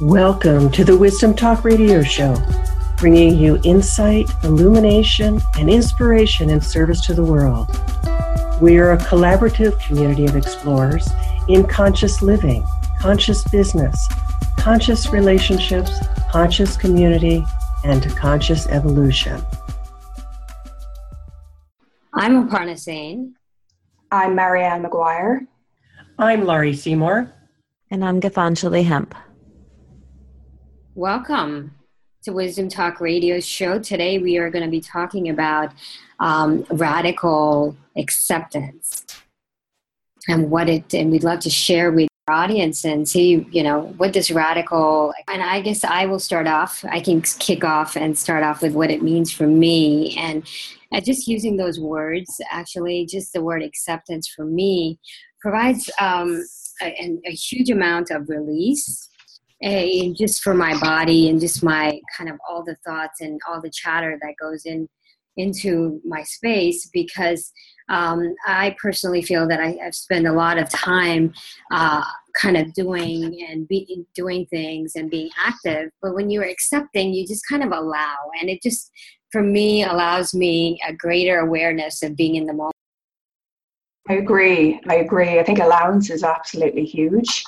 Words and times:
Welcome 0.00 0.72
to 0.72 0.82
the 0.82 0.98
Wisdom 0.98 1.34
Talk 1.34 1.62
Radio 1.62 2.02
Show, 2.02 2.34
bringing 2.98 3.38
you 3.38 3.60
insight, 3.62 4.28
illumination, 4.42 5.40
and 5.56 5.70
inspiration 5.70 6.50
in 6.50 6.60
service 6.60 7.06
to 7.06 7.14
the 7.14 7.22
world. 7.22 7.68
We 8.60 8.78
are 8.78 8.90
a 8.90 8.98
collaborative 8.98 9.80
community 9.86 10.26
of 10.26 10.34
explorers 10.34 11.08
in 11.48 11.64
conscious 11.68 12.22
living, 12.22 12.66
conscious 12.98 13.44
business, 13.44 13.96
conscious 14.58 15.12
relationships, 15.12 15.92
conscious 16.28 16.76
community, 16.76 17.44
and 17.84 18.04
conscious 18.16 18.66
evolution. 18.66 19.40
I'm 22.12 22.48
Aparna 22.48 22.76
Sane. 22.76 23.36
I'm 24.10 24.34
Marianne 24.34 24.82
McGuire. 24.82 25.46
I'm 26.18 26.44
Laurie 26.44 26.74
Seymour. 26.74 27.32
And 27.92 28.04
I'm 28.04 28.20
Gitanjali 28.20 28.84
Hemp. 28.84 29.14
Welcome 30.96 31.74
to 32.22 32.30
Wisdom 32.30 32.68
Talk 32.68 33.00
Radio 33.00 33.40
show. 33.40 33.80
Today 33.80 34.18
we 34.18 34.38
are 34.38 34.48
going 34.48 34.64
to 34.64 34.70
be 34.70 34.80
talking 34.80 35.28
about 35.28 35.72
um, 36.20 36.64
radical 36.70 37.76
acceptance 37.96 39.04
and 40.28 40.52
what 40.52 40.68
it, 40.68 40.94
and 40.94 41.10
we'd 41.10 41.24
love 41.24 41.40
to 41.40 41.50
share 41.50 41.90
with 41.90 42.08
our 42.28 42.36
audience 42.36 42.84
and 42.84 43.08
see, 43.08 43.44
you 43.50 43.64
know, 43.64 43.92
what 43.96 44.12
this 44.12 44.30
radical, 44.30 45.12
and 45.26 45.42
I 45.42 45.62
guess 45.62 45.82
I 45.82 46.06
will 46.06 46.20
start 46.20 46.46
off, 46.46 46.84
I 46.88 47.00
can 47.00 47.22
kick 47.22 47.64
off 47.64 47.96
and 47.96 48.16
start 48.16 48.44
off 48.44 48.62
with 48.62 48.74
what 48.74 48.92
it 48.92 49.02
means 49.02 49.32
for 49.32 49.48
me. 49.48 50.16
And 50.16 50.46
just 51.02 51.26
using 51.26 51.56
those 51.56 51.80
words, 51.80 52.40
actually, 52.52 53.04
just 53.06 53.32
the 53.32 53.42
word 53.42 53.64
acceptance 53.64 54.28
for 54.28 54.44
me 54.44 55.00
provides 55.40 55.90
um, 55.98 56.44
a, 56.80 57.18
a 57.26 57.32
huge 57.32 57.70
amount 57.70 58.12
of 58.12 58.28
release 58.28 59.08
a, 59.64 60.12
just 60.12 60.42
for 60.42 60.54
my 60.54 60.78
body 60.78 61.30
and 61.30 61.40
just 61.40 61.62
my 61.62 61.98
kind 62.16 62.30
of 62.30 62.38
all 62.48 62.62
the 62.62 62.76
thoughts 62.86 63.20
and 63.20 63.40
all 63.48 63.60
the 63.60 63.70
chatter 63.70 64.18
that 64.20 64.34
goes 64.40 64.66
in 64.66 64.88
into 65.36 66.00
my 66.04 66.22
space 66.22 66.88
because 66.92 67.50
um, 67.88 68.34
I 68.46 68.76
personally 68.80 69.22
feel 69.22 69.48
that 69.48 69.60
I, 69.60 69.76
have 69.82 69.94
spent 69.94 70.26
a 70.26 70.32
lot 70.32 70.58
of 70.58 70.68
time 70.68 71.32
uh, 71.72 72.04
kind 72.40 72.56
of 72.56 72.72
doing 72.74 73.44
and 73.50 73.66
be, 73.66 74.04
doing 74.14 74.46
things 74.46 74.92
and 74.94 75.10
being 75.10 75.30
active. 75.36 75.90
But 76.00 76.14
when 76.14 76.30
you're 76.30 76.48
accepting, 76.48 77.12
you 77.12 77.26
just 77.26 77.42
kind 77.48 77.64
of 77.64 77.72
allow, 77.72 78.16
and 78.40 78.48
it 78.48 78.62
just 78.62 78.90
for 79.32 79.42
me 79.42 79.82
allows 79.82 80.34
me 80.34 80.80
a 80.86 80.92
greater 80.92 81.40
awareness 81.40 82.02
of 82.02 82.16
being 82.16 82.36
in 82.36 82.46
the 82.46 82.52
moment. 82.52 82.74
I 84.08 84.14
agree. 84.14 84.80
I 84.88 84.96
agree. 84.96 85.38
I 85.38 85.42
think 85.42 85.58
allowance 85.58 86.10
is 86.10 86.22
absolutely 86.22 86.84
huge 86.84 87.44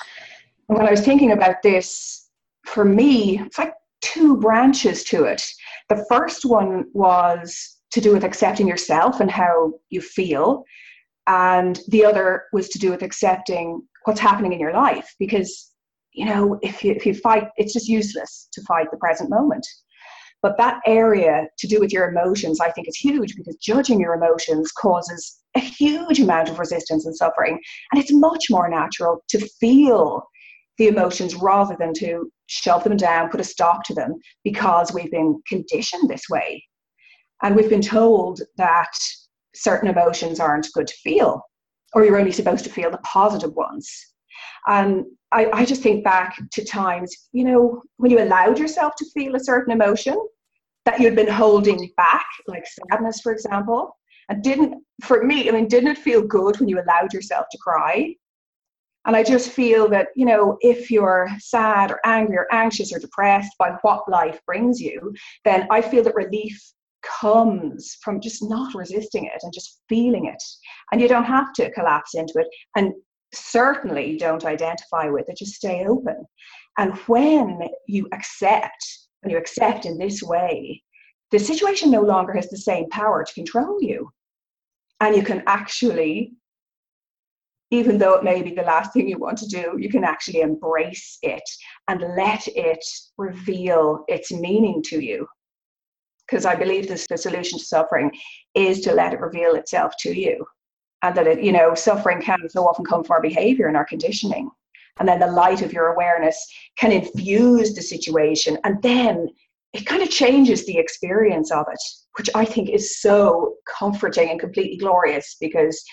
when 0.67 0.85
I 0.85 0.91
was 0.91 1.01
thinking 1.01 1.31
about 1.31 1.63
this, 1.63 2.29
for 2.65 2.85
me, 2.85 3.39
it's 3.39 3.57
like 3.57 3.73
two 4.01 4.37
branches 4.37 5.03
to 5.05 5.23
it. 5.23 5.43
The 5.89 6.05
first 6.09 6.45
one 6.45 6.85
was 6.93 7.77
to 7.91 8.01
do 8.01 8.13
with 8.13 8.23
accepting 8.23 8.67
yourself 8.67 9.19
and 9.19 9.31
how 9.31 9.73
you 9.89 10.01
feel, 10.01 10.63
and 11.25 11.79
the 11.87 12.05
other 12.05 12.43
was 12.53 12.69
to 12.69 12.79
do 12.79 12.91
with 12.91 13.01
accepting 13.01 13.81
what's 14.03 14.19
happening 14.19 14.53
in 14.53 14.59
your 14.59 14.73
life 14.73 15.13
because 15.19 15.71
you 16.13 16.25
know 16.25 16.57
if 16.61 16.83
you 16.83 16.93
if 16.93 17.05
you 17.05 17.13
fight 17.13 17.49
it's 17.57 17.73
just 17.73 17.89
useless 17.89 18.47
to 18.53 18.61
fight 18.63 18.87
the 18.91 18.97
present 18.97 19.29
moment. 19.29 19.65
But 20.41 20.57
that 20.57 20.81
area 20.85 21.47
to 21.57 21.67
do 21.67 21.79
with 21.79 21.91
your 21.91 22.09
emotions 22.09 22.59
i 22.61 22.71
think 22.71 22.87
is 22.87 22.95
huge 22.95 23.35
because 23.35 23.55
judging 23.57 23.99
your 23.99 24.13
emotions 24.13 24.71
causes 24.71 25.39
a 25.55 25.59
huge 25.59 26.19
amount 26.19 26.49
of 26.49 26.59
resistance 26.59 27.05
and 27.05 27.15
suffering. 27.15 27.59
And 27.91 28.01
it's 28.01 28.13
much 28.13 28.45
more 28.49 28.69
natural 28.69 29.23
to 29.29 29.39
feel 29.59 30.23
the 30.77 30.87
emotions 30.87 31.35
rather 31.35 31.75
than 31.79 31.93
to 31.95 32.31
shove 32.47 32.83
them 32.83 32.97
down, 32.97 33.29
put 33.29 33.41
a 33.41 33.43
stop 33.43 33.83
to 33.85 33.93
them, 33.93 34.15
because 34.43 34.93
we've 34.93 35.11
been 35.11 35.41
conditioned 35.47 36.09
this 36.09 36.29
way. 36.29 36.63
And 37.43 37.55
we've 37.55 37.69
been 37.69 37.81
told 37.81 38.41
that 38.57 38.91
certain 39.55 39.89
emotions 39.89 40.39
aren't 40.39 40.71
good 40.73 40.87
to 40.87 40.95
feel, 41.03 41.41
or 41.93 42.03
you're 42.03 42.19
only 42.19 42.31
supposed 42.31 42.63
to 42.65 42.71
feel 42.71 42.91
the 42.91 42.97
positive 42.99 43.53
ones. 43.53 43.89
And 44.67 45.05
I, 45.31 45.49
I 45.51 45.65
just 45.65 45.81
think 45.81 46.03
back 46.03 46.37
to 46.53 46.65
times, 46.65 47.15
you 47.31 47.43
know, 47.43 47.81
when 47.97 48.11
you 48.11 48.21
allowed 48.21 48.59
yourself 48.59 48.93
to 48.97 49.05
feel 49.13 49.35
a 49.35 49.39
certain 49.39 49.73
emotion 49.73 50.17
that 50.85 50.99
you'd 50.99 51.15
been 51.15 51.27
holding 51.27 51.89
back, 51.97 52.25
like 52.47 52.65
sadness, 52.91 53.19
for 53.21 53.31
example, 53.31 53.97
and 54.29 54.43
didn't, 54.43 54.83
for 55.03 55.23
me, 55.23 55.49
I 55.49 55.51
mean, 55.51 55.67
didn't 55.67 55.91
it 55.91 55.97
feel 55.97 56.21
good 56.21 56.59
when 56.59 56.69
you 56.69 56.81
allowed 56.81 57.13
yourself 57.13 57.45
to 57.51 57.57
cry? 57.57 58.13
And 59.07 59.15
I 59.15 59.23
just 59.23 59.51
feel 59.51 59.87
that, 59.89 60.09
you 60.17 60.25
know, 60.25 60.57
if 60.59 60.91
you're 60.91 61.29
sad 61.39 61.91
or 61.91 61.99
angry 62.05 62.37
or 62.37 62.47
anxious 62.51 62.93
or 62.93 62.99
depressed 62.99 63.53
by 63.57 63.71
what 63.81 64.07
life 64.09 64.41
brings 64.45 64.81
you, 64.81 65.13
then 65.45 65.65
I 65.71 65.81
feel 65.81 66.03
that 66.03 66.13
relief 66.13 66.61
comes 67.03 67.97
from 68.03 68.19
just 68.19 68.43
not 68.43 68.75
resisting 68.75 69.23
it 69.25 69.39
and 69.43 69.53
just 69.53 69.79
feeling 69.87 70.25
it. 70.25 70.43
And 70.91 70.99
you 70.99 71.07
don't 71.07 71.23
have 71.23 71.53
to 71.53 71.71
collapse 71.71 72.15
into 72.15 72.33
it. 72.35 72.47
And 72.75 72.91
certainly 73.33 74.17
don't 74.17 74.43
identify 74.43 75.09
with 75.09 75.29
it, 75.29 75.37
just 75.37 75.55
stay 75.55 75.85
open. 75.85 76.25
And 76.77 76.97
when 77.07 77.61
you 77.87 78.09
accept, 78.11 78.85
when 79.21 79.31
you 79.31 79.37
accept 79.37 79.85
in 79.85 79.97
this 79.97 80.21
way, 80.21 80.83
the 81.31 81.39
situation 81.39 81.91
no 81.91 82.01
longer 82.01 82.33
has 82.33 82.49
the 82.49 82.57
same 82.57 82.89
power 82.89 83.23
to 83.23 83.33
control 83.33 83.77
you. 83.81 84.11
And 84.99 85.15
you 85.15 85.23
can 85.23 85.43
actually 85.47 86.33
even 87.71 87.97
though 87.97 88.13
it 88.13 88.23
may 88.23 88.41
be 88.41 88.51
the 88.51 88.61
last 88.61 88.93
thing 88.93 89.07
you 89.07 89.17
want 89.17 89.37
to 89.39 89.47
do, 89.47 89.75
you 89.77 89.89
can 89.89 90.03
actually 90.03 90.41
embrace 90.41 91.17
it 91.21 91.43
and 91.87 92.01
let 92.15 92.47
it 92.47 92.83
reveal 93.17 94.05
its 94.07 94.31
meaning 94.31 94.81
to 94.83 94.99
you. 94.99 95.27
Because 96.25 96.45
I 96.45 96.55
believe 96.55 96.87
this, 96.87 97.05
the 97.07 97.17
solution 97.17 97.59
to 97.59 97.65
suffering 97.65 98.11
is 98.53 98.81
to 98.81 98.93
let 98.93 99.13
it 99.13 99.19
reveal 99.19 99.55
itself 99.55 99.93
to 99.99 100.13
you. 100.13 100.45
And 101.01 101.15
that 101.15 101.27
it, 101.27 101.43
you 101.43 101.51
know, 101.51 101.75
suffering 101.75 102.21
can 102.21 102.49
so 102.49 102.67
often 102.67 102.85
come 102.85 103.03
from 103.03 103.15
our 103.15 103.21
behavior 103.21 103.67
and 103.67 103.77
our 103.77 103.85
conditioning. 103.85 104.49
And 104.99 105.07
then 105.07 105.19
the 105.19 105.27
light 105.27 105.61
of 105.61 105.73
your 105.73 105.87
awareness 105.87 106.43
can 106.77 106.91
infuse 106.91 107.75
the 107.75 107.81
situation. 107.81 108.57
And 108.63 108.81
then 108.81 109.27
it 109.73 109.85
kind 109.85 110.01
of 110.01 110.09
changes 110.09 110.65
the 110.65 110.77
experience 110.77 111.51
of 111.51 111.65
it, 111.71 111.79
which 112.17 112.29
I 112.33 112.45
think 112.45 112.69
is 112.69 112.99
so 112.99 113.55
comforting 113.67 114.29
and 114.29 114.39
completely 114.39 114.77
glorious 114.77 115.35
because 115.39 115.83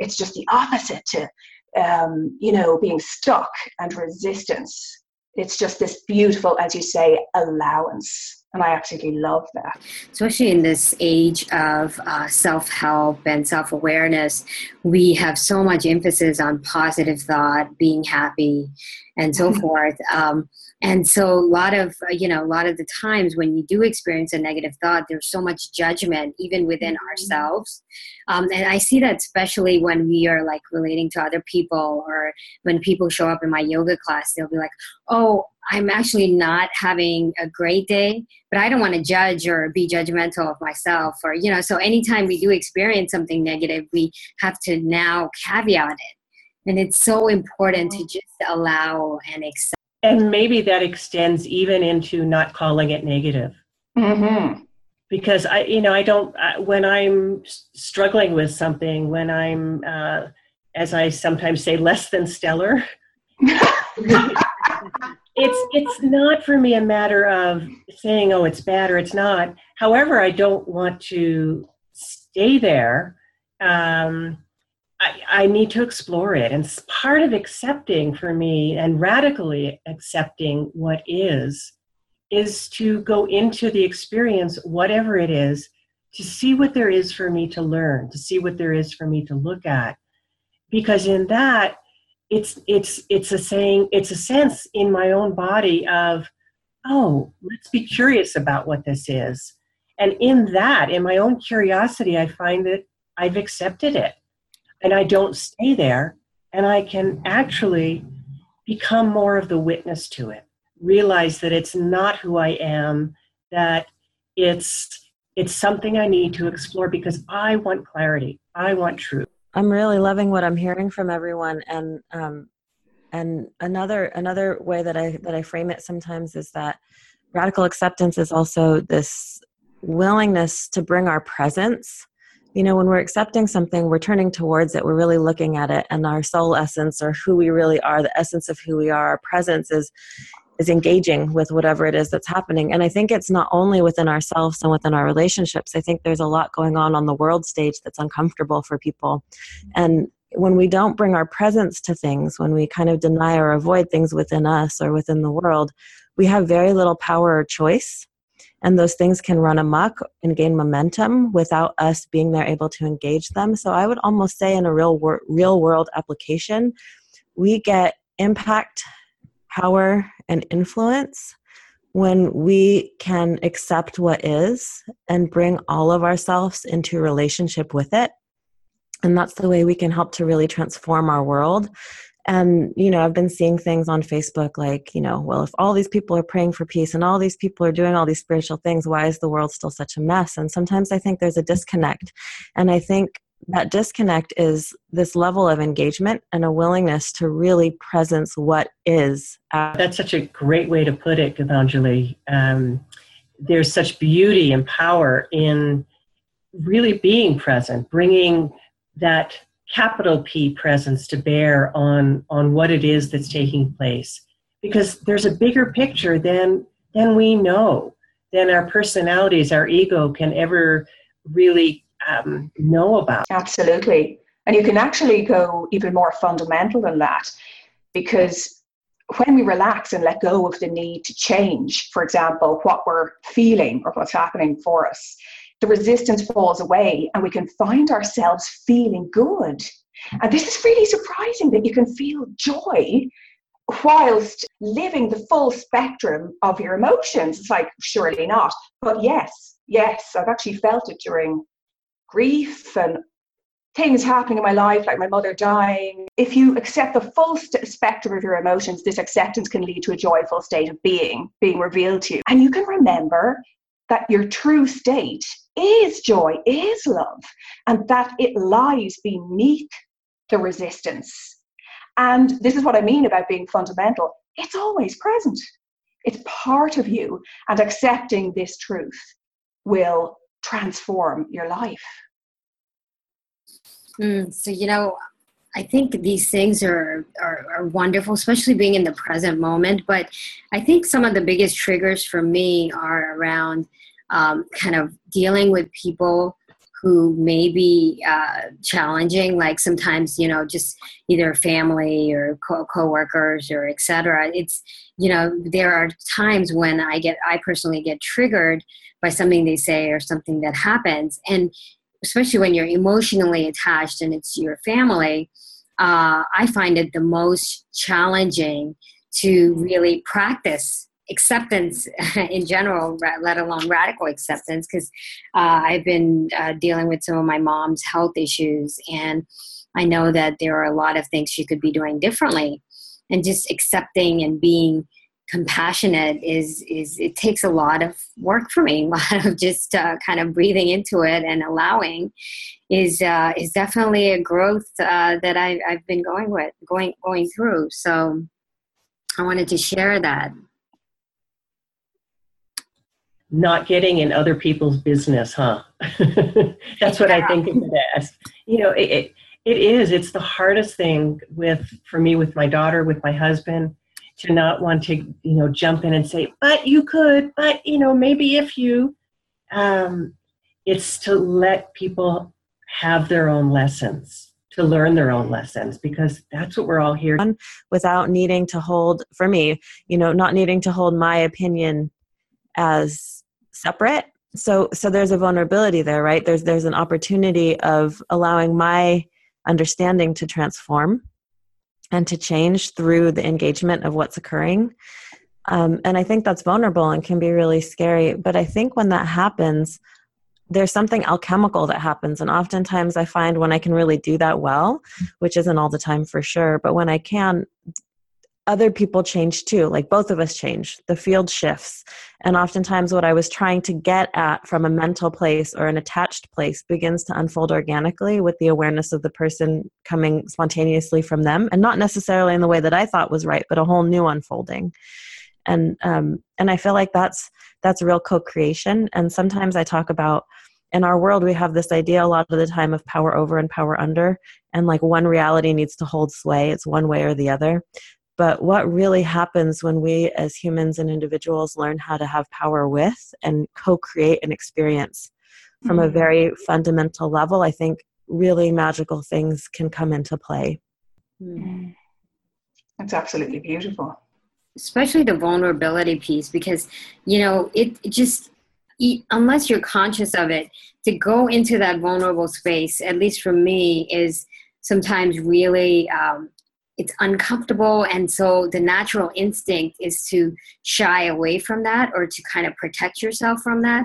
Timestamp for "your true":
264.08-264.66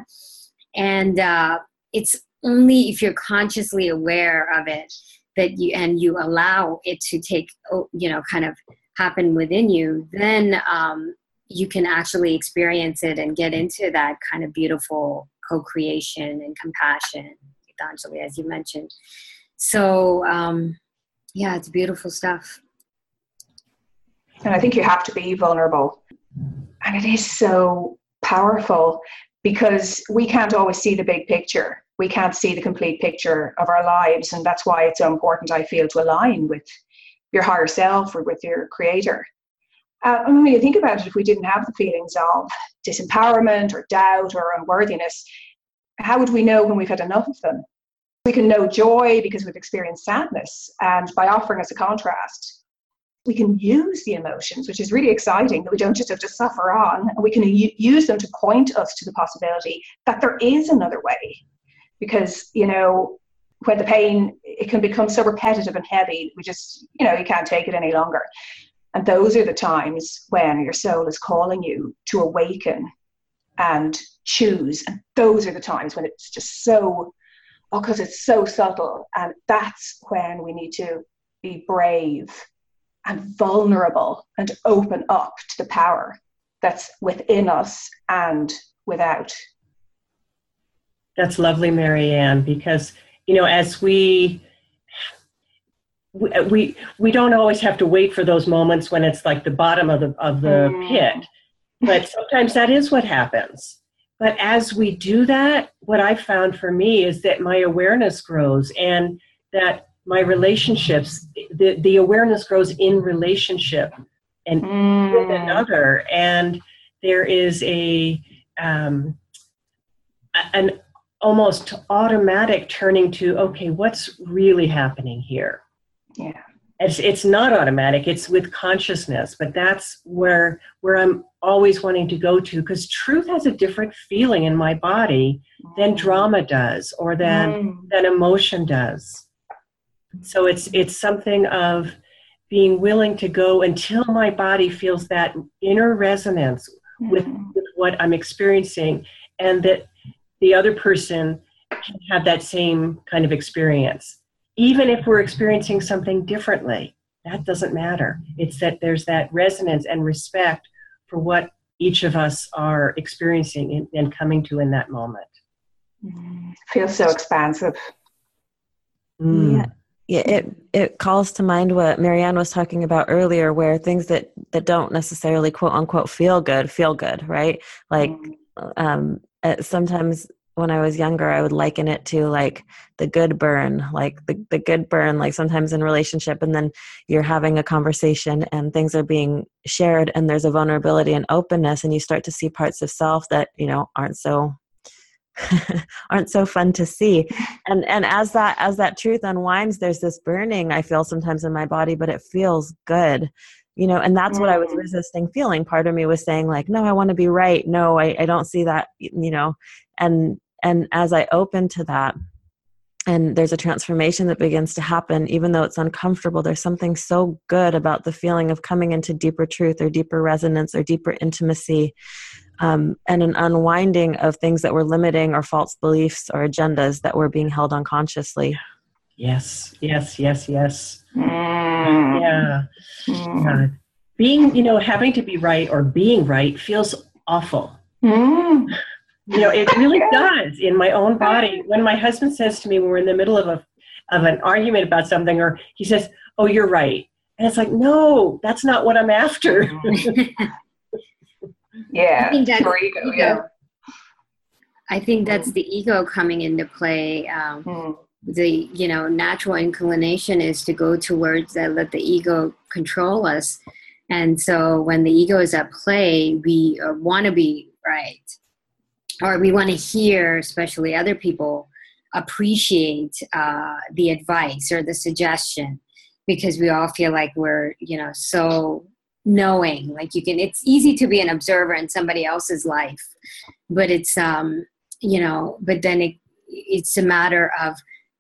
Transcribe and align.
And 0.78 1.20
uh, 1.20 1.60
it's 1.92 2.16
only 2.42 2.90
if 2.90 3.02
you're 3.02 3.14
consciously 3.14 3.90
aware 3.90 4.48
of 4.58 4.70
it 4.70 4.94
that 5.36 5.58
you 5.58 5.74
and 5.76 6.00
you 6.00 6.18
allow 6.18 6.80
it 6.86 7.02
to 7.02 7.20
take 7.20 7.50
oh, 7.70 7.90
you 7.92 8.10
know 8.10 8.22
kind 8.32 8.46
of 8.46 8.56
happen 8.96 9.36
within 9.36 9.70
you 9.70 10.08
then 10.14 10.62
um, 10.72 11.14
you 11.50 11.68
can 11.68 11.86
actually 11.86 12.34
experience 12.34 13.04
it 13.04 13.20
and 13.20 13.36
get 13.36 13.54
into 13.54 13.92
that 13.92 14.16
kind 14.32 14.46
of 14.46 14.54
beautiful 14.54 15.28
co-creation 15.50 16.30
and 16.42 16.56
compassion 16.58 17.36
Gitanjali, 17.68 18.26
as 18.26 18.38
you 18.38 18.48
mentioned. 18.48 18.92
So 19.58 20.26
um, 20.26 20.78
yeah 21.34 21.58
it's 21.58 21.68
beautiful 21.68 22.10
stuff 22.10 22.62
and 24.46 24.54
I 24.54 24.60
think 24.60 24.76
you 24.76 24.84
have 24.84 25.04
to 25.06 25.14
be 25.14 25.34
vulnerable. 25.34 26.04
And 26.86 26.96
it 26.96 27.06
is 27.06 27.30
so 27.30 27.98
powerful 28.22 29.02
because 29.44 30.04
we 30.10 30.28
can't 30.28 30.54
always 30.54 30.78
see 30.78 30.96
the 30.96 31.04
big 31.04 31.28
picture. 31.28 31.84
We 31.98 32.08
can't 32.08 32.36
see 32.36 32.54
the 32.54 32.62
complete 32.62 33.02
picture 33.02 33.54
of 33.58 33.70
our 33.70 33.84
lives. 33.84 34.34
And 34.34 34.46
that's 34.46 34.66
why 34.66 34.84
it's 34.84 35.00
so 35.00 35.12
important, 35.12 35.52
I 35.52 35.64
feel, 35.64 35.88
to 35.90 36.04
align 36.04 36.48
with 36.48 36.64
your 37.32 37.44
higher 37.44 37.68
self 37.68 38.16
or 38.16 38.24
with 38.24 38.40
your 38.44 38.68
creator. 38.68 39.26
Uh, 40.04 40.24
and 40.28 40.44
when 40.44 40.54
you 40.54 40.60
think 40.60 40.76
about 40.76 41.02
it, 41.02 41.08
if 41.08 41.16
we 41.16 41.24
didn't 41.24 41.44
have 41.46 41.66
the 41.66 41.74
feelings 41.74 42.16
of 42.16 42.50
disempowerment 42.88 43.74
or 43.74 43.88
doubt 43.90 44.36
or 44.36 44.54
unworthiness, 44.58 45.26
how 46.00 46.20
would 46.20 46.30
we 46.30 46.44
know 46.44 46.64
when 46.64 46.78
we've 46.78 46.90
had 46.90 47.00
enough 47.00 47.28
of 47.28 47.40
them? 47.42 47.64
We 48.26 48.32
can 48.32 48.48
know 48.48 48.68
joy 48.68 49.22
because 49.22 49.46
we've 49.46 49.56
experienced 49.56 50.04
sadness. 50.04 50.70
And 50.82 51.12
by 51.16 51.28
offering 51.28 51.62
us 51.62 51.72
a 51.72 51.76
contrast, 51.76 52.55
we 53.26 53.34
can 53.34 53.58
use 53.58 54.04
the 54.04 54.14
emotions, 54.14 54.68
which 54.68 54.80
is 54.80 54.92
really 54.92 55.10
exciting 55.10 55.64
that 55.64 55.72
we 55.72 55.78
don't 55.78 55.96
just 55.96 56.10
have 56.10 56.20
to 56.20 56.30
suffer 56.30 56.72
on. 56.72 57.10
And 57.10 57.24
we 57.24 57.32
can 57.32 57.44
use 57.44 58.08
them 58.08 58.20
to 58.20 58.28
point 58.40 58.76
us 58.76 58.94
to 58.96 59.06
the 59.06 59.14
possibility 59.14 59.84
that 60.06 60.22
there 60.22 60.38
is 60.38 60.70
another 60.70 61.02
way. 61.04 61.38
Because, 62.00 62.52
you 62.54 62.68
know, 62.68 63.18
when 63.66 63.78
the 63.78 63.84
pain, 63.84 64.38
it 64.44 64.70
can 64.70 64.80
become 64.80 65.10
so 65.10 65.24
repetitive 65.24 65.76
and 65.76 65.86
heavy, 65.90 66.34
we 66.38 66.44
just, 66.44 66.88
you 67.00 67.06
know, 67.06 67.14
you 67.14 67.26
can't 67.26 67.48
take 67.48 67.68
it 67.68 67.74
any 67.74 67.92
longer. 67.92 68.22
And 68.94 69.06
those 69.06 69.36
are 69.36 69.46
the 69.46 69.54
times 69.54 70.26
when 70.30 70.62
your 70.62 70.74
soul 70.74 71.08
is 71.08 71.18
calling 71.18 71.64
you 71.64 71.96
to 72.10 72.22
awaken 72.22 72.90
and 73.58 74.00
choose. 74.24 74.84
And 74.88 75.00
those 75.16 75.48
are 75.48 75.52
the 75.52 75.60
times 75.60 75.96
when 75.96 76.06
it's 76.06 76.30
just 76.30 76.64
so, 76.64 77.14
oh, 77.72 77.82
because 77.82 78.00
it's 78.00 78.24
so 78.24 78.46
subtle. 78.46 79.08
And 79.16 79.34
that's 79.48 79.98
when 80.10 80.44
we 80.44 80.54
need 80.54 80.72
to 80.74 81.00
be 81.42 81.66
brave 81.68 82.30
and 83.06 83.22
vulnerable 83.38 84.28
and 84.38 84.52
open 84.66 85.04
up 85.10 85.36
to 85.50 85.64
the 85.64 85.70
power 85.70 86.20
that's 86.62 86.90
within 87.02 87.50
us 87.50 87.90
and 88.10 88.52
without. 88.86 89.34
That's 91.18 91.40
lovely, 91.40 91.72
Marianne, 91.72 92.42
because 92.42 92.94
you 93.28 93.36
know, 93.36 93.46
as 93.46 93.82
we 93.82 94.42
we 96.14 96.76
we 96.98 97.12
don't 97.12 97.34
always 97.34 97.60
have 97.62 97.78
to 97.78 97.86
wait 97.86 98.14
for 98.14 98.24
those 98.24 98.48
moments 98.48 98.92
when 98.92 99.04
it's 99.04 99.26
like 99.26 99.44
the 99.44 99.52
bottom 99.52 99.90
of 99.90 100.00
the 100.00 100.16
of 100.20 100.42
the 100.42 100.70
mm. 100.72 100.88
pit, 100.88 101.28
but 101.82 102.08
sometimes 102.08 102.54
that 102.54 102.70
is 102.70 102.92
what 102.92 103.04
happens. 103.04 103.80
But 104.20 104.38
as 104.40 104.74
we 104.74 104.96
do 104.96 105.26
that, 105.26 105.74
what 105.82 106.00
I 106.00 106.16
found 106.16 106.58
for 106.58 106.72
me 106.72 107.04
is 107.04 107.22
that 107.24 107.42
my 107.42 107.58
awareness 107.58 108.22
grows 108.22 108.72
and 108.80 109.20
that 109.52 109.90
my 110.06 110.20
relationships 110.20 111.28
the, 111.52 111.76
the 111.80 111.98
awareness 111.98 112.44
grows 112.46 112.72
in 112.78 113.02
relationship 113.02 113.94
and 114.46 114.62
mm. 114.62 115.12
with 115.14 115.42
another 115.42 116.06
and 116.12 116.62
there 117.02 117.24
is 117.24 117.62
a 117.64 118.22
um, 118.60 119.18
an 120.54 120.80
almost 121.22 121.74
automatic 121.90 122.70
turning 122.70 123.12
to 123.12 123.38
okay 123.38 123.70
what's 123.70 124.20
really 124.26 124.68
happening 124.68 125.22
here 125.22 125.62
yeah 126.16 126.42
it's 126.80 127.00
it's 127.00 127.24
not 127.24 127.54
automatic 127.54 128.08
it's 128.08 128.28
with 128.28 128.52
consciousness 128.52 129.36
but 129.40 129.54
that's 129.54 130.02
where 130.04 130.60
where 130.82 130.98
i'm 130.98 131.24
always 131.42 131.82
wanting 131.82 132.08
to 132.08 132.18
go 132.18 132.40
to 132.40 132.62
because 132.62 132.90
truth 132.90 133.28
has 133.28 133.46
a 133.46 133.52
different 133.52 133.94
feeling 134.10 134.44
in 134.44 134.56
my 134.56 134.74
body 134.74 135.42
than 135.78 135.94
mm. 135.94 135.98
drama 135.98 136.42
does 136.42 136.94
or 137.00 137.16
than 137.16 137.50
mm. 137.52 137.90
than 137.90 138.06
emotion 138.06 138.66
does 138.66 139.26
so 140.22 140.46
it's 140.46 140.70
it's 140.74 141.00
something 141.00 141.46
of 141.48 141.92
being 142.50 142.80
willing 142.80 143.18
to 143.18 143.28
go 143.28 143.64
until 143.64 144.04
my 144.06 144.30
body 144.30 144.70
feels 144.70 145.08
that 145.08 145.36
inner 145.62 145.96
resonance 145.96 146.70
mm-hmm. 147.02 147.12
with, 147.12 147.26
with 147.56 147.66
what 147.76 148.00
I'm 148.02 148.14
experiencing, 148.14 149.06
and 149.40 149.64
that 149.64 149.88
the 150.42 150.54
other 150.54 150.76
person 150.76 151.42
can 151.70 152.00
have 152.12 152.26
that 152.26 152.44
same 152.44 153.02
kind 153.10 153.26
of 153.26 153.32
experience. 153.32 154.20
Even 154.58 154.90
if 154.90 155.06
we're 155.06 155.20
experiencing 155.20 155.82
something 155.82 156.26
differently, 156.26 156.96
that 157.26 157.44
doesn't 157.44 157.74
matter. 157.74 158.22
It's 158.38 158.60
that 158.60 158.80
there's 158.82 159.06
that 159.06 159.34
resonance 159.34 159.86
and 159.86 160.06
respect 160.06 160.68
for 161.08 161.18
what 161.18 161.50
each 161.80 162.04
of 162.04 162.16
us 162.16 162.48
are 162.54 162.94
experiencing 162.96 163.74
and, 163.74 163.88
and 163.94 164.16
coming 164.16 164.44
to 164.44 164.60
in 164.60 164.72
that 164.72 164.90
moment. 164.90 165.28
Mm, 166.06 166.54
feels 166.70 166.96
so 166.96 167.10
expansive. 167.10 167.76
Mm. 169.20 169.58
Yeah 169.58 169.66
yeah, 170.08 170.22
it 170.22 170.56
it 170.72 170.98
calls 171.00 171.32
to 171.34 171.44
mind 171.44 171.76
what 171.76 172.00
Marianne 172.00 172.38
was 172.38 172.52
talking 172.52 172.84
about 172.84 173.08
earlier, 173.10 173.52
where 173.54 173.78
things 173.78 174.06
that 174.08 174.32
that 174.52 174.66
don't 174.66 174.92
necessarily 174.92 175.50
quote 175.50 175.72
unquote 175.72 176.10
feel 176.10 176.42
good 176.42 176.70
feel 176.70 176.94
good, 176.94 177.28
right? 177.28 177.62
Like 177.90 178.12
mm-hmm. 178.12 178.68
um, 178.78 179.22
uh, 179.42 179.62
sometimes 179.62 180.28
when 180.54 180.72
I 180.72 180.80
was 180.80 180.98
younger, 180.98 181.30
I 181.30 181.42
would 181.42 181.52
liken 181.52 181.88
it 181.88 182.06
to 182.06 182.28
like 182.28 182.64
the 182.98 183.08
good 183.08 183.40
burn, 183.40 183.84
like 183.94 184.24
the 184.28 184.46
the 184.52 184.60
good 184.60 184.90
burn, 184.90 185.18
like 185.18 185.34
sometimes 185.34 185.74
in 185.74 185.84
relationship, 185.84 186.44
and 186.44 186.54
then 186.54 186.72
you're 187.08 187.24
having 187.24 187.58
a 187.58 187.64
conversation 187.64 188.44
and 188.52 188.72
things 188.72 188.94
are 188.94 189.04
being 189.04 189.46
shared, 189.66 190.12
and 190.14 190.30
there's 190.30 190.46
a 190.46 190.52
vulnerability 190.52 191.14
and 191.14 191.26
openness, 191.30 191.84
and 191.84 191.94
you 191.96 192.00
start 192.00 192.24
to 192.26 192.32
see 192.32 192.50
parts 192.50 192.84
of 192.84 192.92
self 192.92 193.28
that 193.30 193.50
you 193.58 193.66
know 193.66 193.90
aren't 193.96 194.18
so 194.18 194.56
aren't 196.10 196.30
so 196.30 196.46
fun 196.46 196.74
to 196.74 196.86
see. 196.86 197.28
And 197.68 197.86
and 197.86 198.06
as 198.06 198.32
that 198.34 198.56
as 198.60 198.78
that 198.78 198.98
truth 198.98 199.22
unwinds 199.24 199.80
there's 199.80 200.00
this 200.00 200.20
burning 200.20 200.72
i 200.72 200.82
feel 200.82 201.04
sometimes 201.04 201.44
in 201.44 201.54
my 201.54 201.66
body 201.66 201.96
but 201.96 202.10
it 202.10 202.22
feels 202.22 202.74
good 202.86 203.30
you 203.76 203.88
know 203.88 203.98
and 203.98 204.16
that's 204.16 204.40
what 204.40 204.50
i 204.50 204.58
was 204.58 204.72
mm. 204.72 204.78
resisting 204.78 205.28
feeling. 205.30 205.66
Part 205.66 205.88
of 205.88 205.96
me 205.96 206.06
was 206.06 206.24
saying 206.24 206.48
like 206.48 206.70
no 206.70 206.86
i 206.86 206.92
want 206.92 207.10
to 207.10 207.16
be 207.16 207.28
right. 207.28 207.68
No 207.68 208.00
I, 208.00 208.16
I 208.20 208.26
don't 208.26 208.46
see 208.46 208.64
that 208.64 208.90
you 209.00 209.32
know 209.32 209.56
and 210.00 210.40
and 210.64 210.88
as 210.92 211.14
i 211.14 211.28
open 211.32 211.68
to 211.70 211.84
that 211.86 212.16
and 213.08 213.36
there's 213.36 213.54
a 213.54 213.58
transformation 213.58 214.28
that 214.28 214.40
begins 214.40 214.74
to 214.74 214.82
happen 214.82 215.28
even 215.28 215.52
though 215.52 215.64
it's 215.64 215.78
uncomfortable 215.78 216.42
there's 216.42 216.62
something 216.62 216.96
so 216.96 217.40
good 217.48 217.76
about 217.76 218.04
the 218.04 218.12
feeling 218.12 218.52
of 218.52 218.62
coming 218.62 218.92
into 218.92 219.14
deeper 219.14 219.46
truth 219.46 219.82
or 219.82 219.90
deeper 219.90 220.22
resonance 220.22 220.74
or 220.74 220.84
deeper 220.84 221.16
intimacy 221.22 221.94
um, 222.60 222.96
and 223.08 223.24
an 223.24 223.36
unwinding 223.36 224.16
of 224.18 224.36
things 224.38 224.62
that 224.62 224.74
were 224.74 224.84
limiting 224.84 225.34
or 225.34 225.44
false 225.44 225.76
beliefs 225.82 226.30
or 226.34 226.48
agendas 226.48 227.02
that 227.02 227.16
were 227.16 227.30
being 227.30 227.50
held 227.50 227.74
unconsciously 227.74 228.58
yes 229.18 229.74
yes 229.82 230.20
yes 230.20 230.50
yes 230.50 231.04
mm. 231.16 232.22
yeah. 232.22 232.64
Mm. 233.08 233.44
yeah 233.44 233.68
being 234.18 234.56
you 234.56 234.64
know 234.64 234.78
having 234.78 235.14
to 235.14 235.22
be 235.22 235.38
right 235.38 235.70
or 235.70 235.84
being 235.84 236.26
right 236.26 236.60
feels 236.60 237.06
awful 237.28 237.78
mm. 238.04 238.68
You 239.28 239.40
know, 239.40 239.50
it 239.50 239.76
really 239.78 240.02
does 240.12 240.60
in 240.60 240.78
my 240.78 240.92
own 240.92 241.18
body. 241.18 241.64
When 241.66 241.82
my 241.82 241.96
husband 241.96 242.36
says 242.36 242.60
to 242.62 242.70
me 242.70 242.80
when 242.80 242.90
we're 242.90 242.98
in 242.98 243.06
the 243.06 243.16
middle 243.16 243.38
of 243.38 243.48
a 243.48 243.66
of 244.12 244.24
an 244.24 244.40
argument 244.42 244.84
about 244.84 245.08
something, 245.08 245.42
or 245.42 245.60
he 245.76 245.84
says, 245.84 246.10
"Oh, 246.38 246.46
you're 246.46 246.68
right," 246.68 247.08
and 247.40 247.48
it's 247.48 247.58
like, 247.58 247.72
"No, 247.72 248.40
that's 248.44 248.64
not 248.64 248.86
what 248.86 248.98
I'm 248.98 249.10
after." 249.10 249.72
yeah, 251.92 252.28
I 252.28 252.32
think 252.32 252.48
that's 252.48 252.62
ego, 252.62 253.12
yeah. 253.14 253.42
I 254.90 255.00
think 255.00 255.28
that's 255.28 255.52
the 255.52 255.66
ego 255.76 256.06
coming 256.06 256.42
into 256.42 256.66
play. 256.66 257.28
Um, 257.28 257.64
mm. 257.64 257.98
The 258.28 258.70
you 258.74 258.88
know 258.88 259.08
natural 259.08 259.56
inclination 259.56 260.42
is 260.42 260.64
to 260.66 260.74
go 260.74 260.98
towards 260.98 261.54
that, 261.54 261.74
let 261.74 261.92
the 261.92 262.02
ego 262.02 262.54
control 262.72 263.28
us, 263.28 263.60
and 264.10 264.40
so 264.40 264.82
when 264.82 265.04
the 265.04 265.12
ego 265.12 265.40
is 265.40 265.54
at 265.54 265.72
play, 265.72 266.36
we 266.44 266.80
uh, 266.84 266.94
want 266.94 267.26
to 267.26 267.32
be 267.32 267.72
right 267.86 268.22
or 269.22 269.40
we 269.40 269.52
want 269.52 269.70
to 269.70 269.76
hear, 269.76 270.38
especially 270.38 270.96
other 270.96 271.16
people, 271.16 271.70
appreciate 272.14 273.16
uh, 273.34 273.76
the 273.94 274.10
advice 274.10 274.72
or 274.72 274.84
the 274.84 274.94
suggestion 274.94 275.80
because 276.28 276.58
we 276.58 276.70
all 276.70 276.88
feel 276.90 277.12
like 277.12 277.32
we're, 277.36 277.76
you 277.80 277.98
know, 277.98 278.10
so 278.14 278.86
knowing. 279.26 279.88
Like 279.90 280.14
you 280.14 280.24
can, 280.24 280.40
it's 280.40 280.62
easy 280.66 280.96
to 280.96 281.08
be 281.08 281.20
an 281.20 281.30
observer 281.30 281.74
in 281.74 281.90
somebody 281.90 282.26
else's 282.26 282.66
life, 282.66 283.02
but 283.70 283.90
it's, 283.90 284.18
um, 284.18 284.66
you 285.02 285.20
know, 285.20 285.58
but 285.62 285.82
then 285.82 286.02
it, 286.02 286.16
it's 286.48 286.96
a 286.98 287.02
matter 287.02 287.52
of 287.60 287.76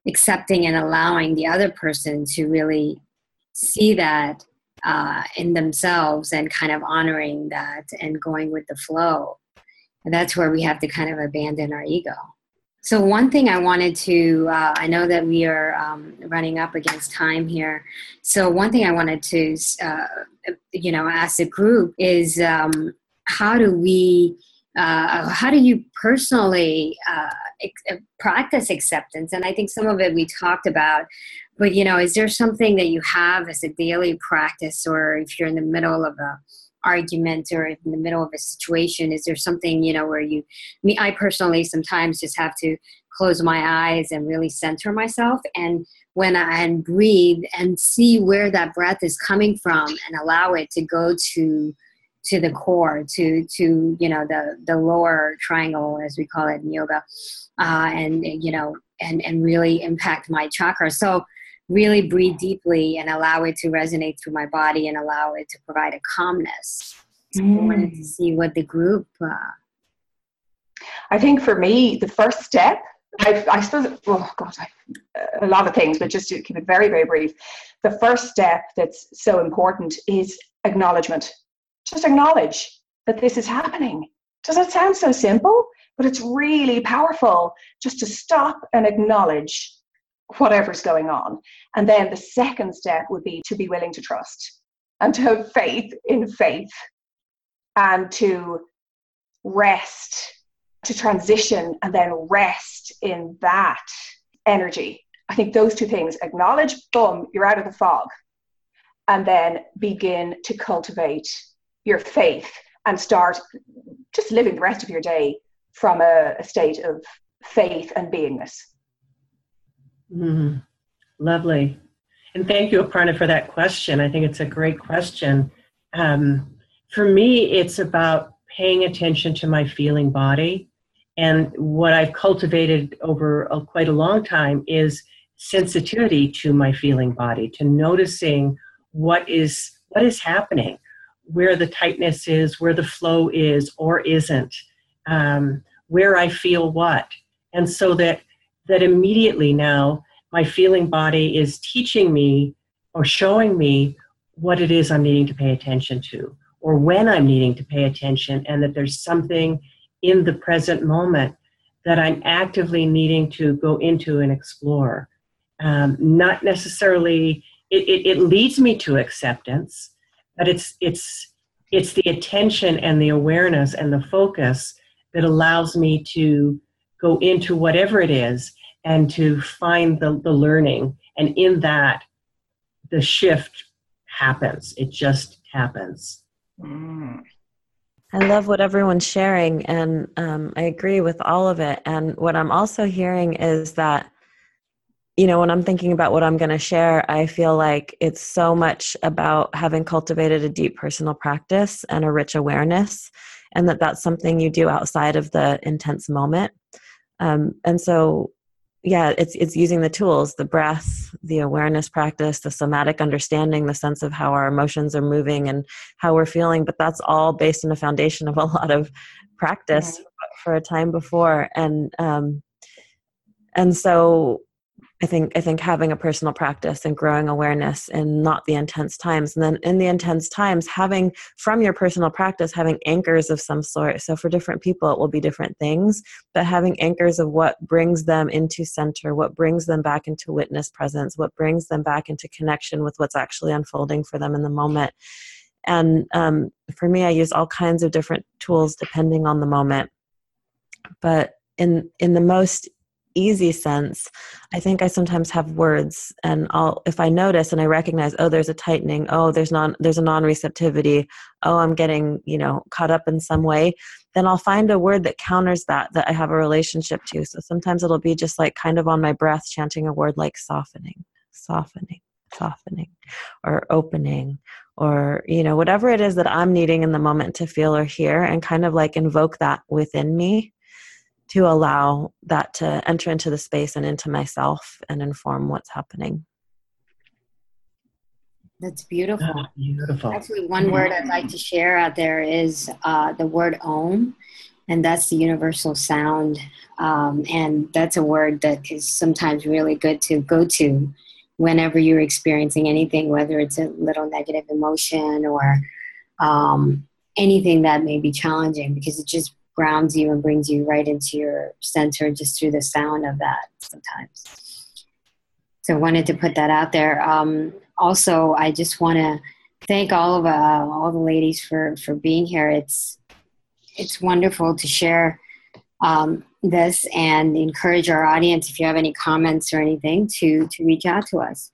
accepting 0.08 0.66
and 0.66 0.76
allowing 0.76 1.36
the 1.36 1.48
other 1.48 1.70
person 1.70 2.26
to 2.26 2.48
really 2.48 3.00
see 3.54 3.94
that 3.94 4.44
uh, 4.84 5.24
in 5.38 5.54
themselves 5.54 6.34
and 6.34 6.52
kind 6.52 6.72
of 6.72 6.84
honoring 6.84 7.50
that 7.50 7.86
and 8.02 8.22
going 8.22 8.52
with 8.52 8.66
the 8.68 8.76
flow 8.76 9.38
and 10.06 10.14
that's 10.14 10.38
where 10.38 10.52
we 10.52 10.62
have 10.62 10.80
to 10.80 10.88
kind 10.88 11.12
of 11.12 11.20
abandon 11.20 11.74
our 11.74 11.84
ego. 11.84 12.14
So, 12.84 13.02
one 13.02 13.32
thing 13.32 13.50
I 13.50 13.58
wanted 13.58 13.96
to, 13.98 14.48
uh, 14.48 14.74
I 14.78 14.86
know 14.86 15.08
that 15.08 15.26
we 15.26 15.46
are 15.46 15.74
um, 15.76 16.14
running 16.20 16.60
up 16.60 16.76
against 16.76 17.12
time 17.12 17.48
here. 17.48 17.84
So, 18.22 18.48
one 18.48 18.72
thing 18.72 18.86
I 18.86 18.92
wanted 18.92 19.24
to, 19.24 19.58
uh, 19.82 20.06
you 20.72 20.92
know, 20.92 21.08
as 21.10 21.40
a 21.40 21.46
group 21.46 21.94
is 21.98 22.40
um, 22.40 22.94
how 23.26 23.58
do 23.58 23.72
we, 23.72 24.38
uh, 24.78 25.30
how 25.30 25.50
do 25.50 25.58
you 25.58 25.84
personally 26.02 26.98
uh, 27.10 27.30
ex- 27.62 28.02
practice 28.20 28.70
acceptance? 28.70 29.34
And 29.34 29.46
I 29.46 29.54
think 29.54 29.70
some 29.70 29.88
of 29.88 30.00
it 30.00 30.14
we 30.14 30.26
talked 30.26 30.68
about, 30.68 31.06
but, 31.58 31.74
you 31.74 31.84
know, 31.84 31.98
is 31.98 32.14
there 32.14 32.28
something 32.28 32.76
that 32.76 32.88
you 32.88 33.02
have 33.02 33.48
as 33.48 33.64
a 33.64 33.70
daily 33.70 34.20
practice, 34.28 34.86
or 34.86 35.18
if 35.18 35.40
you're 35.40 35.48
in 35.48 35.56
the 35.56 35.62
middle 35.62 36.06
of 36.06 36.16
a, 36.20 36.40
argument 36.86 37.48
or 37.52 37.66
in 37.66 37.78
the 37.84 37.98
middle 37.98 38.24
of 38.24 38.30
a 38.34 38.38
situation 38.38 39.12
is 39.12 39.24
there 39.24 39.36
something 39.36 39.84
you 39.84 39.92
know 39.92 40.06
where 40.06 40.22
you 40.22 40.46
me 40.84 40.96
i 41.00 41.12
personally 41.12 41.64
sometimes 41.64 42.20
just 42.20 42.38
have 42.38 42.54
to 42.56 42.78
close 43.16 43.42
my 43.42 43.90
eyes 43.90 44.12
and 44.12 44.28
really 44.28 44.50
center 44.50 44.92
myself 44.92 45.42
and 45.56 45.86
when 46.14 46.36
i 46.36 46.62
and 46.62 46.84
breathe 46.84 47.44
and 47.58 47.80
see 47.80 48.20
where 48.20 48.52
that 48.52 48.74
breath 48.74 49.00
is 49.02 49.18
coming 49.18 49.58
from 49.58 49.88
and 49.88 50.20
allow 50.22 50.54
it 50.54 50.70
to 50.70 50.82
go 50.82 51.16
to 51.34 51.76
to 52.24 52.40
the 52.40 52.52
core 52.52 53.06
to 53.08 53.46
to 53.46 53.96
you 54.00 54.10
know 54.10 54.26
the 54.28 54.58
the 54.66 54.76
lower 54.76 55.36
triangle 55.40 56.00
as 56.04 56.16
we 56.18 56.26
call 56.26 56.48
it 56.48 56.62
in 56.62 56.74
yoga 56.74 57.04
uh, 57.60 57.90
and 57.94 58.26
you 58.26 58.52
know 58.52 58.76
and 59.02 59.24
and 59.24 59.44
really 59.44 59.82
impact 59.82 60.30
my 60.30 60.48
chakra 60.48 60.90
so 60.90 61.24
really 61.70 62.02
breathe 62.02 62.38
deeply 62.38 62.98
and 62.98 63.10
allow 63.10 63.44
it 63.44 63.56
to 63.58 63.70
resonate 63.70 64.20
through 64.20 64.34
my 64.34 64.46
body 64.46 64.88
and 64.88 64.98
allow 64.98 65.34
it 65.34 65.50
to 65.50 65.58
provide 65.66 65.94
a 65.94 66.00
calmness. 66.16 66.96
Mm. 67.36 67.58
I 67.58 67.62
wanted 67.64 67.96
to 67.96 68.04
see 68.04 68.34
what 68.34 68.54
the 68.54 68.64
group. 68.64 69.08
Uh, 69.20 69.34
I 71.10 71.18
think 71.18 71.42
for 71.42 71.56
me, 71.56 71.98
the 71.98 72.08
first 72.08 72.44
step, 72.44 72.82
I, 73.20 73.46
I 73.52 73.62
suppose, 73.62 73.98
oh 74.08 74.32
God, 74.38 74.54
a 75.42 75.48
lot 75.48 75.68
of 75.68 75.76
things, 75.76 76.00
but 76.00 76.10
just 76.10 76.30
to 76.30 76.42
keep 76.42 76.58
it 76.58 76.66
very, 76.66 76.88
very 76.90 77.06
brief, 77.06 77.34
the 77.84 77.98
first 78.00 78.30
step 78.30 78.64
that's 78.76 79.08
so 79.14 79.40
important 79.40 79.96
is 80.08 80.38
acknowledgement. 80.64 81.32
Just 81.88 82.06
acknowledge 82.06 82.82
that 83.08 83.20
this 83.20 83.38
is 83.38 83.48
happening. 83.48 84.10
Does 84.44 84.58
it 84.58 84.72
sound 84.72 84.96
so 84.96 85.12
simple? 85.12 85.68
But 85.98 86.06
it's 86.06 86.20
really 86.20 86.82
powerful 86.82 87.54
just 87.82 88.00
to 88.00 88.06
stop 88.06 88.60
and 88.74 88.86
acknowledge 88.86 89.74
whatever's 90.38 90.82
going 90.82 91.10
on. 91.10 91.40
And 91.76 91.88
then 91.88 92.10
the 92.10 92.18
second 92.18 92.76
step 92.76 93.06
would 93.10 93.24
be 93.24 93.42
to 93.46 93.56
be 93.56 93.70
willing 93.70 93.94
to 93.94 94.02
trust 94.02 94.62
and 95.00 95.14
to 95.14 95.22
have 95.22 95.52
faith 95.54 95.94
in 96.06 96.28
faith 96.28 96.72
and 97.76 98.12
to 98.14 98.62
rest, 99.44 100.34
to 100.86 100.98
transition 100.98 101.76
and 101.82 101.94
then 101.94 102.12
rest 102.30 102.94
in 103.02 103.38
that 103.42 103.86
energy. 104.46 105.02
I 105.30 105.36
think 105.36 105.54
those 105.54 105.76
two 105.76 105.88
things 105.88 106.18
acknowledge, 106.22 106.76
boom, 106.94 107.28
you're 107.34 107.46
out 107.46 107.58
of 107.58 107.66
the 107.66 107.72
fog. 107.72 108.08
And 109.08 109.26
then 109.26 109.60
begin 109.78 110.36
to 110.46 110.58
cultivate 110.58 111.28
your 111.84 112.00
faith 112.00 112.52
and 112.86 113.00
start 113.00 113.40
just 114.14 114.32
living 114.32 114.56
the 114.56 114.62
rest 114.62 114.84
of 114.84 114.90
your 114.90 115.02
day 115.02 115.38
from 115.74 116.02
a, 116.02 116.36
a 116.40 116.44
state 116.44 116.80
of 116.80 117.04
faith 117.44 117.92
and 117.96 118.12
beingness. 118.12 118.56
Mm, 120.16 120.64
lovely. 121.20 121.80
And 122.34 122.48
thank 122.48 122.72
you, 122.72 122.84
Aparna, 122.84 123.18
for 123.18 123.28
that 123.28 123.48
question. 123.48 124.00
I 124.00 124.10
think 124.10 124.26
it's 124.26 124.40
a 124.40 124.46
great 124.46 124.80
question. 124.80 125.52
Um, 125.94 126.56
for 126.92 127.08
me, 127.08 127.52
it's 127.52 127.80
about 127.80 128.34
paying 128.56 128.84
attention 128.84 129.34
to 129.36 129.48
my 129.48 129.68
feeling 129.68 130.10
body. 130.10 130.70
And 131.18 131.52
what 131.58 131.94
I've 131.94 132.14
cultivated 132.14 132.98
over 133.02 133.44
a, 133.46 133.62
quite 133.62 133.88
a 133.88 133.94
long 133.94 134.24
time 134.24 134.64
is 134.68 135.02
sensitivity 135.38 136.30
to 136.32 136.54
my 136.54 136.72
feeling 136.72 137.12
body, 137.12 137.50
to 137.50 137.64
noticing 137.64 138.58
what 138.92 139.28
is 139.30 139.72
what 139.90 140.04
is 140.04 140.20
happening, 140.20 140.78
where 141.24 141.56
the 141.56 141.68
tightness 141.68 142.28
is, 142.28 142.60
where 142.60 142.74
the 142.74 142.84
flow 142.84 143.30
is 143.30 143.72
or 143.78 144.02
isn't, 144.02 144.54
um, 145.08 145.64
where 145.88 146.18
I 146.18 146.28
feel 146.28 146.72
what, 146.72 147.08
and 147.54 147.70
so 147.70 147.94
that 147.96 148.22
that 148.68 148.84
immediately 148.84 149.54
now 149.54 150.04
my 150.32 150.44
feeling 150.44 150.88
body 150.88 151.38
is 151.38 151.60
teaching 151.60 152.12
me 152.12 152.56
or 152.94 153.06
showing 153.06 153.58
me 153.58 153.96
what 154.36 154.60
it 154.60 154.72
is 154.72 154.92
I'm 154.92 155.04
needing 155.04 155.28
to 155.28 155.34
pay 155.34 155.52
attention 155.52 156.02
to 156.10 156.36
or 156.66 156.76
when 156.78 157.08
I'm 157.08 157.28
needing 157.28 157.54
to 157.56 157.64
pay 157.64 157.84
attention, 157.84 158.44
and 158.48 158.64
that 158.64 158.74
there's 158.74 159.00
something 159.00 159.62
in 160.06 160.24
the 160.24 160.34
present 160.34 160.84
moment 160.84 161.36
that 161.84 162.00
I'm 162.00 162.22
actively 162.26 162.86
needing 162.86 163.30
to 163.32 163.54
go 163.58 163.78
into 163.78 164.20
and 164.20 164.32
explore. 164.32 165.10
Um, 165.60 165.98
not 166.00 166.44
necessarily, 166.44 167.44
it, 167.70 167.90
it, 167.90 168.08
it 168.08 168.20
leads 168.20 168.60
me 168.60 168.78
to 168.80 168.98
acceptance, 168.98 169.92
but 170.38 170.48
it's, 170.48 170.76
it's, 170.82 171.34
it's 171.72 171.94
the 171.94 172.10
attention 172.10 172.80
and 172.80 173.02
the 173.02 173.10
awareness 173.10 173.74
and 173.74 173.92
the 173.92 174.02
focus 174.12 174.76
that 175.14 175.24
allows 175.24 175.76
me 175.76 176.04
to 176.14 176.60
go 177.02 177.18
into 177.20 177.56
whatever 177.56 178.00
it 178.02 178.12
is 178.12 178.52
and 178.84 179.10
to 179.12 179.42
find 179.42 180.00
the, 180.00 180.20
the 180.24 180.32
learning. 180.32 180.98
And 181.18 181.38
in 181.38 181.60
that, 181.62 182.04
the 182.92 183.02
shift 183.02 183.64
happens. 184.06 184.74
It 184.78 184.92
just 184.92 185.40
happens. 185.52 186.24
Mm. 186.60 187.24
I 188.14 188.20
love 188.20 188.48
what 188.48 188.62
everyone's 188.62 189.06
sharing, 189.06 189.66
and 189.66 190.08
um, 190.16 190.54
I 190.56 190.64
agree 190.64 191.02
with 191.02 191.20
all 191.22 191.48
of 191.50 191.60
it. 191.60 191.82
And 191.86 192.16
what 192.18 192.36
I'm 192.36 192.52
also 192.52 192.86
hearing 192.86 193.34
is 193.34 193.74
that, 193.74 194.10
you 195.18 195.28
know, 195.28 195.40
when 195.40 195.50
I'm 195.50 195.64
thinking 195.64 195.92
about 195.92 196.12
what 196.12 196.24
I'm 196.24 196.38
going 196.38 196.50
to 196.52 196.60
share, 196.60 197.10
I 197.10 197.26
feel 197.26 197.58
like 197.58 197.98
it's 198.00 198.22
so 198.22 198.56
much 198.56 198.96
about 199.02 199.54
having 199.56 199.84
cultivated 199.84 200.44
a 200.44 200.50
deep 200.50 200.78
personal 200.78 201.14
practice 201.14 201.84
and 201.86 202.06
a 202.06 202.12
rich 202.12 202.36
awareness, 202.36 203.10
and 203.54 203.68
that 203.68 203.80
that's 203.80 204.04
something 204.04 204.40
you 204.40 204.50
do 204.50 204.70
outside 204.70 205.16
of 205.16 205.32
the 205.32 205.60
intense 205.64 206.08
moment. 206.08 206.54
Um, 207.20 207.54
and 207.66 207.82
so 207.82 208.32
yeah 208.86 209.14
it's 209.18 209.36
it's 209.36 209.56
using 209.56 209.82
the 209.82 209.90
tools 209.90 210.36
the 210.36 210.46
breath 210.46 211.14
the 211.24 211.40
awareness 211.40 211.90
practice 211.90 212.40
the 212.40 212.52
somatic 212.52 213.02
understanding 213.02 213.66
the 213.66 213.74
sense 213.74 214.04
of 214.04 214.14
how 214.14 214.32
our 214.32 214.48
emotions 214.48 214.96
are 214.96 215.02
moving 215.02 215.50
and 215.50 215.66
how 215.98 216.14
we're 216.14 216.26
feeling 216.26 216.64
but 216.64 216.78
that's 216.78 217.02
all 217.06 217.34
based 217.34 217.66
on 217.66 217.72
a 217.72 217.76
foundation 217.76 218.28
of 218.28 218.38
a 218.38 218.46
lot 218.46 218.72
of 218.72 218.92
practice 219.38 219.98
mm-hmm. 219.98 220.04
for 220.44 220.56
a 220.56 220.62
time 220.62 220.92
before 220.92 221.50
and 221.56 221.94
um 222.00 222.42
and 223.56 223.76
so 223.76 224.40
I 225.04 225.08
think 225.08 225.34
I 225.36 225.42
think 225.42 225.60
having 225.60 225.92
a 225.92 225.98
personal 225.98 226.34
practice 226.34 226.86
and 226.86 226.96
growing 226.96 227.28
awareness 227.28 227.90
in 227.90 228.24
not 228.24 228.46
the 228.46 228.54
intense 228.54 228.96
times, 228.98 229.36
and 229.36 229.44
then 229.44 229.60
in 229.62 229.78
the 229.78 229.88
intense 229.88 230.30
times, 230.30 230.68
having 230.68 231.12
from 231.36 231.62
your 231.62 231.74
personal 231.74 232.10
practice 232.10 232.54
having 232.54 232.80
anchors 232.86 233.30
of 233.30 233.42
some 233.42 233.62
sort. 233.62 234.02
So 234.02 234.16
for 234.16 234.30
different 234.30 234.62
people, 234.62 234.90
it 234.92 234.98
will 234.98 235.10
be 235.10 235.20
different 235.20 235.58
things, 235.58 236.02
but 236.34 236.46
having 236.46 236.80
anchors 236.80 237.20
of 237.20 237.30
what 237.30 237.60
brings 237.60 238.06
them 238.06 238.30
into 238.30 238.64
center, 238.64 239.14
what 239.14 239.36
brings 239.36 239.66
them 239.66 239.82
back 239.82 240.08
into 240.08 240.32
witness 240.32 240.70
presence, 240.70 241.18
what 241.18 241.36
brings 241.36 241.68
them 241.68 241.84
back 241.84 242.08
into 242.08 242.30
connection 242.30 242.82
with 242.82 242.94
what's 242.96 243.18
actually 243.18 243.52
unfolding 243.52 244.06
for 244.06 244.18
them 244.18 244.34
in 244.34 244.44
the 244.44 244.50
moment. 244.50 244.94
And 245.68 246.06
um, 246.14 246.52
for 246.78 246.88
me, 246.88 247.04
I 247.04 247.10
use 247.10 247.34
all 247.34 247.48
kinds 247.48 247.84
of 247.84 247.92
different 247.92 248.26
tools 248.40 248.78
depending 248.78 249.28
on 249.28 249.42
the 249.42 249.46
moment. 249.46 249.90
But 251.02 251.34
in 251.58 251.90
in 252.00 252.14
the 252.14 252.22
most 252.22 252.70
easy 253.16 253.52
sense. 253.52 254.10
I 254.54 254.60
think 254.60 254.82
i 254.82 254.88
sometimes 254.88 255.30
have 255.32 255.52
words 255.52 256.14
and 256.24 256.48
i'll 256.52 256.82
if 256.86 257.00
i 257.00 257.10
notice 257.10 257.52
and 257.52 257.60
i 257.62 257.66
recognize 257.66 258.16
oh 258.20 258.30
there's 258.30 258.50
a 258.50 258.54
tightening 258.54 259.06
oh 259.10 259.32
there's 259.32 259.52
non 259.52 259.76
there's 259.80 259.98
a 259.98 260.02
non-receptivity 260.02 261.08
oh 261.44 261.58
i'm 261.58 261.76
getting 261.76 262.22
you 262.26 262.38
know 262.38 262.64
caught 262.70 262.92
up 262.92 263.04
in 263.08 263.20
some 263.20 263.44
way 263.44 263.74
then 264.14 264.26
i'll 264.26 264.38
find 264.38 264.72
a 264.72 264.80
word 264.80 265.04
that 265.04 265.18
counters 265.18 265.66
that 265.68 265.90
that 265.94 266.08
i 266.08 266.12
have 266.12 266.32
a 266.32 266.36
relationship 266.36 267.02
to. 267.06 267.26
So 267.26 267.40
sometimes 267.42 267.84
it'll 267.84 268.00
be 268.00 268.16
just 268.16 268.40
like 268.40 268.56
kind 268.56 268.80
of 268.80 268.88
on 268.88 269.02
my 269.02 269.14
breath 269.14 269.46
chanting 269.50 269.88
a 269.88 269.94
word 269.94 270.14
like 270.16 270.38
softening 270.38 271.04
softening 271.32 272.00
softening 272.34 272.92
or 273.44 273.66
opening 273.70 274.40
or 274.78 275.24
you 275.28 275.44
know 275.44 275.56
whatever 275.56 275.90
it 275.90 276.02
is 276.02 276.16
that 276.16 276.30
i'm 276.30 276.52
needing 276.54 276.84
in 276.84 276.92
the 276.92 277.00
moment 277.00 277.36
to 277.36 277.48
feel 277.48 277.76
or 277.76 277.84
hear 277.84 278.24
and 278.24 278.42
kind 278.42 278.66
of 278.66 278.74
like 278.74 278.96
invoke 278.96 279.38
that 279.38 279.62
within 279.70 280.16
me 280.16 280.54
to 281.30 281.48
allow 281.48 282.14
that 282.24 282.54
to 282.56 282.82
enter 282.88 283.12
into 283.12 283.30
the 283.30 283.38
space 283.38 283.76
and 283.76 283.86
into 283.86 284.10
myself 284.10 284.80
and 284.90 285.02
inform 285.02 285.50
what's 285.50 285.72
happening. 285.72 286.26
That's 288.60 288.84
beautiful. 288.86 289.34
Oh, 289.36 289.46
beautiful. 289.58 290.14
Actually, 290.14 290.48
one 290.48 290.72
word 290.72 290.92
I'd 290.92 291.08
like 291.08 291.28
to 291.30 291.38
share 291.38 291.78
out 291.78 291.96
there 291.96 292.22
is 292.22 292.70
uh, 292.84 293.12
the 293.14 293.28
word 293.28 293.58
om, 293.62 294.16
and 294.70 294.84
that's 294.84 295.10
the 295.10 295.18
universal 295.18 295.76
sound. 295.76 296.40
Um, 296.80 297.26
and 297.32 297.72
that's 297.74 297.98
a 297.98 298.04
word 298.04 298.42
that 298.42 298.72
is 298.72 298.88
sometimes 298.88 299.46
really 299.46 299.76
good 299.76 300.02
to 300.04 300.22
go 300.22 300.46
to 300.46 300.94
whenever 301.38 301.78
you're 301.78 302.00
experiencing 302.00 302.68
anything, 302.70 303.10
whether 303.10 303.40
it's 303.40 303.58
a 303.58 303.66
little 303.78 304.10
negative 304.10 304.46
emotion 304.50 305.26
or 305.26 305.62
um, 306.22 306.88
anything 307.18 307.64
that 307.64 307.84
may 307.84 308.00
be 308.00 308.12
challenging, 308.12 308.74
because 308.74 309.00
it 309.00 309.06
just 309.06 309.34
grounds 309.56 309.96
you 309.96 310.12
and 310.12 310.22
brings 310.22 310.50
you 310.50 310.66
right 310.66 310.88
into 310.88 311.18
your 311.18 311.54
center 311.62 312.12
just 312.12 312.40
through 312.40 312.52
the 312.52 312.62
sound 312.62 313.06
of 313.06 313.18
that 313.20 313.48
sometimes. 313.60 314.36
So 315.62 315.74
I 315.74 315.78
wanted 315.78 316.06
to 316.08 316.14
put 316.14 316.36
that 316.36 316.50
out 316.50 316.72
there. 316.72 317.02
Um, 317.02 317.54
also, 317.78 318.34
I 318.38 318.52
just 318.52 318.80
want 318.80 318.98
to 318.98 319.20
thank 319.68 319.92
all 319.92 320.20
of 320.20 320.26
uh, 320.26 320.68
all 320.72 320.92
the 320.92 321.00
ladies 321.00 321.44
for 321.44 321.76
for 321.78 321.96
being 321.96 322.26
here. 322.26 322.50
It's 322.50 323.00
it's 323.78 324.00
wonderful 324.02 324.56
to 324.56 324.68
share 324.68 325.20
um, 325.82 326.24
this 326.44 326.86
and 326.94 327.36
encourage 327.36 327.90
our 327.90 328.06
audience. 328.06 328.50
If 328.50 328.60
you 328.60 328.66
have 328.66 328.76
any 328.76 328.94
comments 328.94 329.54
or 329.54 329.62
anything, 329.62 330.08
to 330.20 330.48
to 330.52 330.66
reach 330.66 330.86
out 330.86 331.08
to 331.08 331.20
us. 331.20 331.52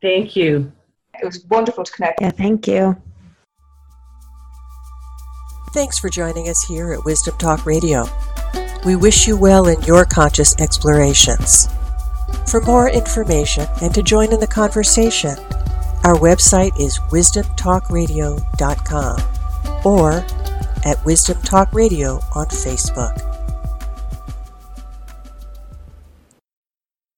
Thank 0.00 0.36
you. 0.36 0.72
It 1.20 1.26
was 1.26 1.44
wonderful 1.46 1.82
to 1.82 1.92
connect. 1.92 2.20
Yeah, 2.20 2.30
thank 2.30 2.68
you. 2.68 2.96
Thanks 5.72 5.98
for 5.98 6.08
joining 6.08 6.48
us 6.48 6.62
here 6.62 6.94
at 6.94 7.04
Wisdom 7.04 7.36
Talk 7.36 7.66
Radio. 7.66 8.06
We 8.86 8.96
wish 8.96 9.28
you 9.28 9.36
well 9.36 9.68
in 9.68 9.82
your 9.82 10.06
conscious 10.06 10.56
explorations. 10.58 11.68
For 12.50 12.62
more 12.62 12.88
information 12.88 13.66
and 13.82 13.94
to 13.94 14.02
join 14.02 14.32
in 14.32 14.40
the 14.40 14.46
conversation, 14.46 15.36
our 16.04 16.14
website 16.14 16.80
is 16.80 16.98
wisdomtalkradio.com 17.10 19.20
or 19.84 20.24
at 20.86 21.04
Wisdom 21.04 21.42
Talk 21.42 21.70
Radio 21.74 22.14
on 22.34 22.46
Facebook. 22.46 23.27